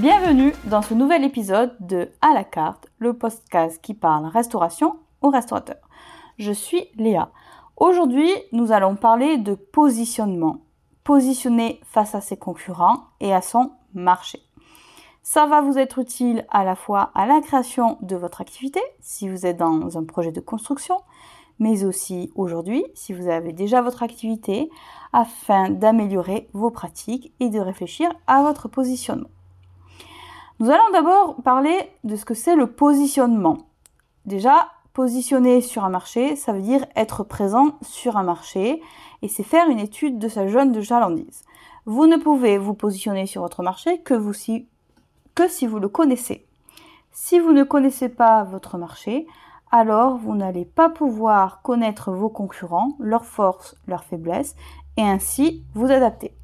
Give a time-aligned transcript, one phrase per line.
[0.00, 5.30] Bienvenue dans ce nouvel épisode de À la carte, le podcast qui parle restauration aux
[5.30, 5.88] restaurateurs.
[6.38, 7.32] Je suis Léa.
[7.76, 10.60] Aujourd'hui, nous allons parler de positionnement.
[11.02, 14.38] Positionner face à ses concurrents et à son marché.
[15.24, 19.28] Ça va vous être utile à la fois à la création de votre activité, si
[19.28, 21.00] vous êtes dans un projet de construction,
[21.58, 24.70] mais aussi aujourd'hui, si vous avez déjà votre activité,
[25.12, 29.28] afin d'améliorer vos pratiques et de réfléchir à votre positionnement.
[30.60, 33.58] Nous allons d'abord parler de ce que c'est le positionnement.
[34.26, 38.82] Déjà, positionner sur un marché, ça veut dire être présent sur un marché
[39.22, 41.44] et c'est faire une étude de sa zone de chalandise.
[41.86, 44.18] Vous ne pouvez vous positionner sur votre marché que
[45.48, 46.44] si vous le connaissez.
[47.12, 49.28] Si vous ne connaissez pas votre marché,
[49.70, 54.56] alors vous n'allez pas pouvoir connaître vos concurrents, leurs forces, leurs faiblesses
[54.96, 56.37] et ainsi vous adapter.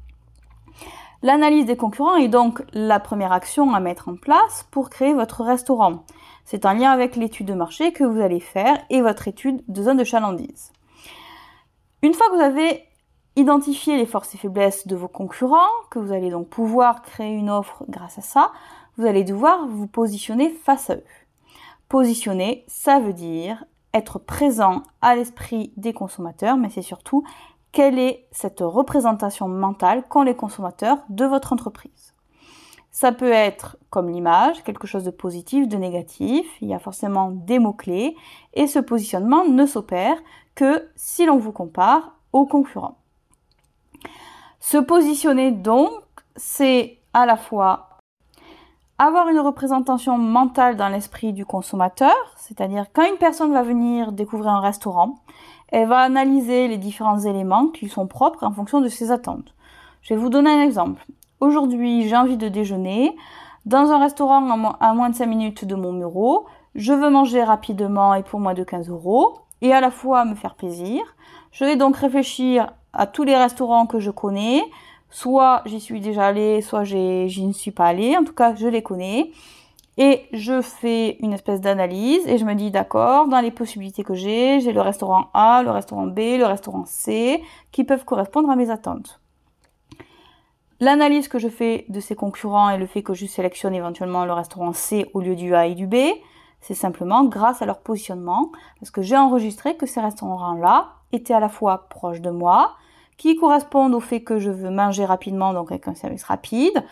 [1.25, 5.43] L'analyse des concurrents est donc la première action à mettre en place pour créer votre
[5.43, 6.03] restaurant.
[6.43, 9.81] C'est en lien avec l'étude de marché que vous allez faire et votre étude de
[9.81, 10.71] zone de chalandise.
[12.03, 12.83] Une fois que vous avez
[13.35, 17.49] identifié les forces et faiblesses de vos concurrents, que vous allez donc pouvoir créer une
[17.49, 18.51] offre grâce à ça,
[18.99, 21.03] vous allez devoir vous positionner face à eux.
[21.89, 23.65] Positionner, ça veut dire
[23.95, 27.23] être présent à l'esprit des consommateurs, mais c'est surtout
[27.75, 32.13] quelle est cette représentation mentale qu'ont les consommateurs de votre entreprise.
[32.89, 37.31] Ça peut être comme l'image, quelque chose de positif, de négatif, il y a forcément
[37.31, 38.15] des mots-clés,
[38.53, 40.15] et ce positionnement ne s'opère
[40.55, 42.97] que si l'on vous compare aux concurrents.
[44.61, 45.91] Se positionner donc,
[46.37, 47.89] c'est à la fois
[48.97, 54.51] avoir une représentation mentale dans l'esprit du consommateur, c'est-à-dire quand une personne va venir découvrir
[54.51, 55.15] un restaurant,
[55.69, 59.53] elle va analyser les différents éléments qui sont propres en fonction de ses attentes.
[60.01, 61.05] Je vais vous donner un exemple.
[61.39, 63.15] Aujourd'hui, j'ai envie de déjeuner
[63.65, 66.45] dans un restaurant à moins de 5 minutes de mon bureau.
[66.75, 70.35] Je veux manger rapidement et pour moins de 15 euros et à la fois me
[70.35, 71.01] faire plaisir.
[71.51, 74.63] Je vais donc réfléchir à tous les restaurants que je connais,
[75.15, 78.17] Soit j'y suis déjà allée, soit j'y ne suis pas allée.
[78.17, 79.31] En tout cas, je les connais.
[79.97, 84.13] Et je fais une espèce d'analyse et je me dis d'accord, dans les possibilités que
[84.13, 87.41] j'ai, j'ai le restaurant A, le restaurant B, le restaurant C
[87.71, 89.21] qui peuvent correspondre à mes attentes.
[90.81, 94.33] L'analyse que je fais de ces concurrents et le fait que je sélectionne éventuellement le
[94.33, 95.95] restaurant C au lieu du A et du B,
[96.59, 101.39] c'est simplement grâce à leur positionnement parce que j'ai enregistré que ces restaurants-là étaient à
[101.39, 102.75] la fois proches de moi,
[103.17, 106.83] qui correspondent au fait que je veux manger rapidement, donc avec un service rapide.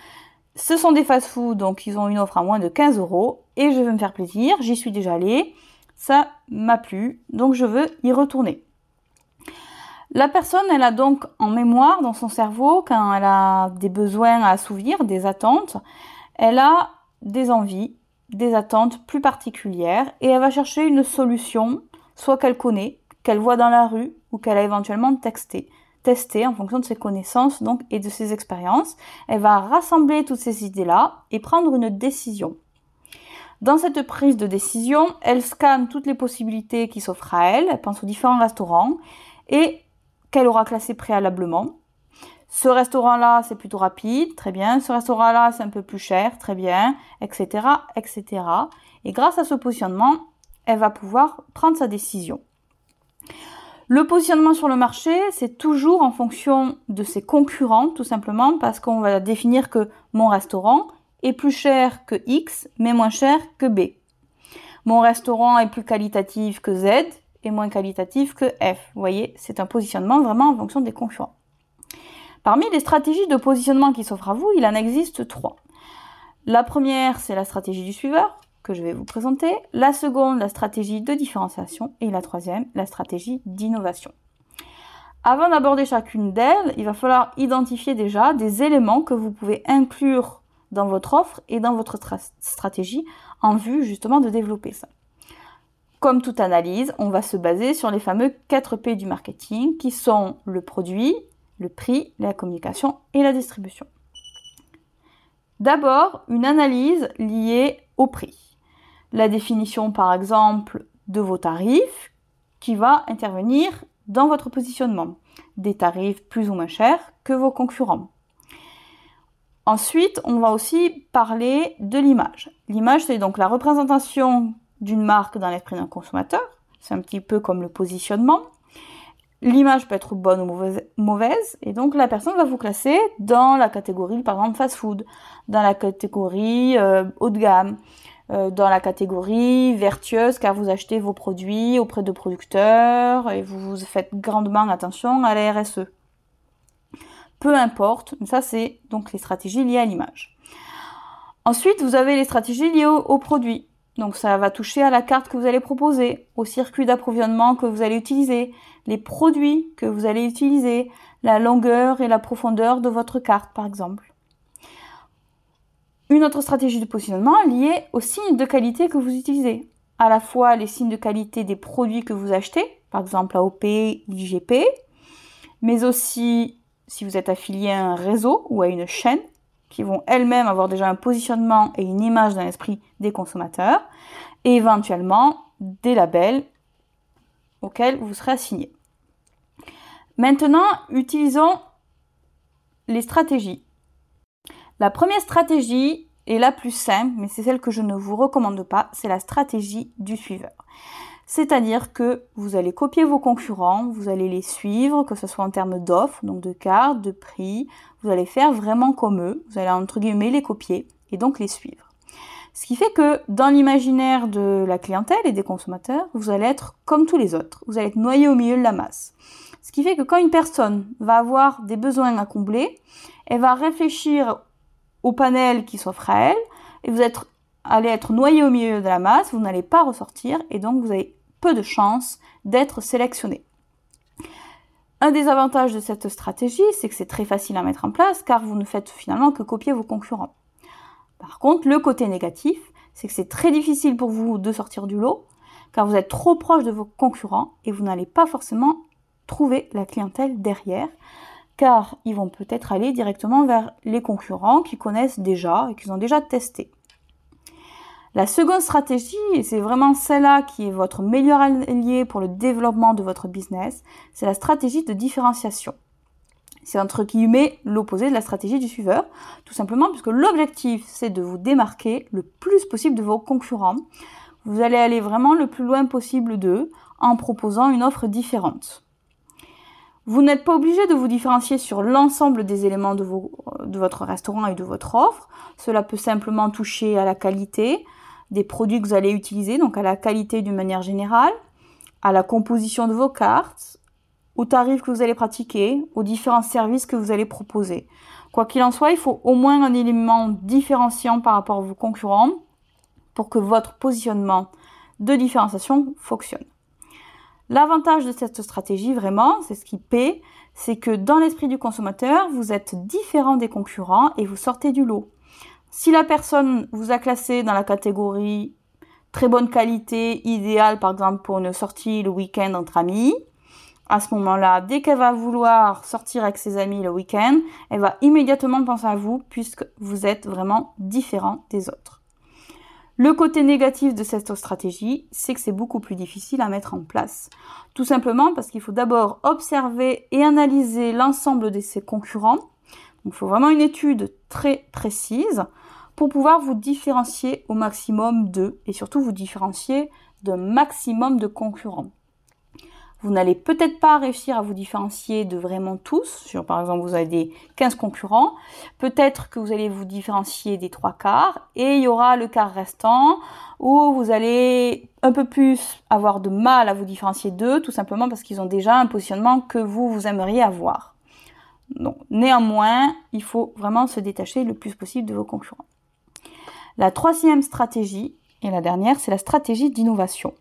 [0.55, 3.71] Ce sont des fast-food, donc ils ont une offre à moins de 15 euros et
[3.71, 4.55] je veux me faire plaisir.
[4.59, 5.55] J'y suis déjà allée,
[5.95, 8.63] ça m'a plu, donc je veux y retourner.
[10.11, 14.43] La personne, elle a donc en mémoire dans son cerveau, quand elle a des besoins
[14.43, 15.77] à assouvir, des attentes,
[16.35, 16.89] elle a
[17.23, 17.95] des envies,
[18.29, 21.81] des attentes plus particulières et elle va chercher une solution,
[22.15, 25.67] soit qu'elle connaît, qu'elle voit dans la rue ou qu'elle a éventuellement texté
[26.03, 28.95] tester en fonction de ses connaissances donc, et de ses expériences.
[29.27, 32.55] Elle va rassembler toutes ces idées-là et prendre une décision.
[33.61, 37.79] Dans cette prise de décision, elle scanne toutes les possibilités qui s'offrent à elle, elle
[37.79, 38.97] pense aux différents restaurants
[39.47, 39.81] et
[40.31, 41.77] qu'elle aura classé préalablement.
[42.49, 44.79] Ce restaurant-là, c'est plutôt rapide, très bien.
[44.79, 48.43] Ce restaurant-là, c'est un peu plus cher, très bien, etc., etc.
[49.05, 50.17] Et grâce à ce positionnement,
[50.65, 52.41] elle va pouvoir prendre sa décision.
[53.95, 58.79] Le positionnement sur le marché, c'est toujours en fonction de ses concurrents, tout simplement, parce
[58.79, 60.87] qu'on va définir que mon restaurant
[61.21, 63.91] est plus cher que X, mais moins cher que B.
[64.85, 66.87] Mon restaurant est plus qualitatif que Z
[67.43, 68.79] et moins qualitatif que F.
[68.95, 71.35] Vous voyez, c'est un positionnement vraiment en fonction des concurrents.
[72.41, 75.57] Parmi les stratégies de positionnement qui s'offrent à vous, il en existe trois.
[76.47, 80.49] La première, c'est la stratégie du suiveur que je vais vous présenter, la seconde, la
[80.49, 84.11] stratégie de différenciation, et la troisième, la stratégie d'innovation.
[85.25, 90.41] Avant d'aborder chacune d'elles, il va falloir identifier déjà des éléments que vous pouvez inclure
[90.71, 91.97] dans votre offre et dans votre
[92.39, 93.05] stratégie
[93.41, 94.87] en vue justement de développer ça.
[96.01, 99.91] Comme toute analyse, on va se baser sur les fameux 4 P du marketing qui
[99.91, 101.15] sont le produit,
[101.59, 103.85] le prix, la communication et la distribution.
[105.61, 108.52] D'abord, une analyse liée au prix
[109.13, 112.11] la définition par exemple de vos tarifs
[112.59, 115.15] qui va intervenir dans votre positionnement.
[115.55, 118.09] Des tarifs plus ou moins chers que vos concurrents.
[119.65, 122.51] Ensuite, on va aussi parler de l'image.
[122.67, 126.41] L'image, c'est donc la représentation d'une marque dans l'esprit d'un consommateur.
[126.81, 128.41] C'est un petit peu comme le positionnement.
[129.41, 133.69] l'image peut être bonne ou mauvaise, et donc la personne va vous classer dans la
[133.69, 135.05] catégorie, par exemple, fast-food,
[135.47, 137.77] dans la catégorie euh, haut de gamme,
[138.29, 144.09] dans la catégorie vertueuse, car vous achetez vos produits auprès de producteurs et vous faites
[144.13, 145.81] grandement attention à la RSE.
[147.39, 150.37] Peu importe, ça c'est donc les stratégies liées à l'image.
[151.45, 153.67] Ensuite, vous avez les stratégies liées aux au produits.
[153.97, 157.65] Donc ça va toucher à la carte que vous allez proposer, au circuit d'approvisionnement que
[157.65, 158.53] vous allez utiliser,
[158.87, 160.89] les produits que vous allez utiliser,
[161.21, 164.12] la longueur et la profondeur de votre carte par exemple.
[166.09, 169.69] Une autre stratégie de positionnement liée aux signes de qualité que vous utilisez.
[169.99, 173.63] À la fois les signes de qualité des produits que vous achetez, par exemple AOP,
[173.63, 174.65] IGP,
[175.61, 179.21] mais aussi si vous êtes affilié à un réseau ou à une chaîne,
[179.69, 183.81] qui vont elles-mêmes avoir déjà un positionnement et une image dans l'esprit des consommateurs,
[184.43, 186.43] et éventuellement des labels
[187.61, 188.71] auxquels vous serez assigné.
[190.17, 191.59] Maintenant, utilisons
[192.87, 193.63] les stratégies.
[194.83, 198.63] La première stratégie est la plus simple, mais c'est celle que je ne vous recommande
[198.63, 200.51] pas, c'est la stratégie du suiveur.
[201.25, 205.51] C'est-à-dire que vous allez copier vos concurrents, vous allez les suivre, que ce soit en
[205.51, 207.69] termes d'offres, donc de cartes, de prix,
[208.01, 211.47] vous allez faire vraiment comme eux, vous allez entre guillemets les copier et donc les
[211.47, 211.87] suivre.
[212.53, 216.75] Ce qui fait que dans l'imaginaire de la clientèle et des consommateurs, vous allez être
[216.83, 219.13] comme tous les autres, vous allez être noyé au milieu de la masse.
[219.61, 222.81] Ce qui fait que quand une personne va avoir des besoins à combler,
[223.27, 224.41] elle va réfléchir
[225.03, 226.37] au panel qui s'offre à elle,
[226.83, 227.01] et vous
[227.63, 230.91] allez être noyé au milieu de la masse, vous n'allez pas ressortir et donc vous
[230.91, 233.43] avez peu de chances d'être sélectionné.
[235.01, 238.23] Un des avantages de cette stratégie, c'est que c'est très facile à mettre en place
[238.23, 240.33] car vous ne faites finalement que copier vos concurrents.
[241.19, 242.57] Par contre, le côté négatif,
[242.93, 245.25] c'est que c'est très difficile pour vous de sortir du lot
[245.73, 248.77] car vous êtes trop proche de vos concurrents et vous n'allez pas forcément
[249.27, 250.87] trouver la clientèle derrière
[251.63, 255.97] car ils vont peut-être aller directement vers les concurrents qui connaissent déjà et qu'ils ont
[255.97, 256.69] déjà testé.
[258.15, 262.93] La seconde stratégie, et c'est vraiment celle-là qui est votre meilleur allié pour le développement
[262.93, 263.81] de votre business,
[264.11, 265.73] c'est la stratégie de différenciation.
[266.63, 269.05] C'est entre guillemets l'opposé de la stratégie du suiveur,
[269.45, 273.77] tout simplement puisque l'objectif c'est de vous démarquer le plus possible de vos concurrents.
[274.43, 276.69] Vous allez aller vraiment le plus loin possible d'eux
[276.99, 278.82] en proposant une offre différente.
[280.05, 284.55] Vous n'êtes pas obligé de vous différencier sur l'ensemble des éléments de, votre restaurant et
[284.55, 285.29] de votre offre.
[285.57, 287.85] Cela peut simplement toucher à la qualité,
[288.29, 291.31] des produits que vous allez utiliser, donc à la qualité d'une manière générale,
[292.01, 293.77] à la composition de vos cartes,
[294.35, 297.87] aux tarifs que vous allez pratiquer, aux différents services que vous allez proposer.
[298.33, 301.75] Quoi qu'il en soit, il faut au moins un élément différenciant par rapport à vos
[301.75, 302.31] concurrents
[303.13, 304.51] pour que votre positionnement
[304.99, 306.43] de différenciation fonctionne.
[307.53, 310.23] L'avantage de cette stratégie, vraiment, c'est ce qui paie,
[310.55, 314.83] c'est que dans l'esprit du consommateur, vous êtes différent des concurrents et vous sortez du
[314.83, 315.11] lot.
[315.69, 318.55] Si la personne vous a classé dans la catégorie
[319.11, 323.13] très bonne qualité, idéale par exemple pour une sortie le week-end entre amis,
[323.87, 327.37] à ce moment-là, dès qu'elle va vouloir sortir avec ses amis le week-end,
[327.69, 332.02] elle va immédiatement penser à vous puisque vous êtes vraiment différent des autres.
[332.97, 336.83] Le côté négatif de cette stratégie, c'est que c'est beaucoup plus difficile à mettre en
[336.83, 337.31] place.
[337.73, 342.51] Tout simplement parce qu'il faut d'abord observer et analyser l'ensemble de ses concurrents.
[343.05, 345.43] il faut vraiment une étude très précise
[345.95, 349.89] pour pouvoir vous différencier au maximum d'eux et surtout vous différencier
[350.21, 351.91] d'un maximum de concurrents.
[353.03, 356.23] Vous n'allez peut-être pas réussir à vous différencier de vraiment tous.
[356.25, 358.31] Sur, par exemple, vous avez des 15 concurrents.
[358.77, 362.53] Peut-être que vous allez vous différencier des trois quarts et il y aura le quart
[362.53, 363.19] restant
[363.59, 368.07] où vous allez un peu plus avoir de mal à vous différencier d'eux, tout simplement
[368.07, 370.95] parce qu'ils ont déjà un positionnement que vous, vous aimeriez avoir.
[371.75, 375.65] Donc, néanmoins, il faut vraiment se détacher le plus possible de vos concurrents.
[376.77, 380.33] La troisième stratégie, et la dernière, c'est la stratégie d'innovation.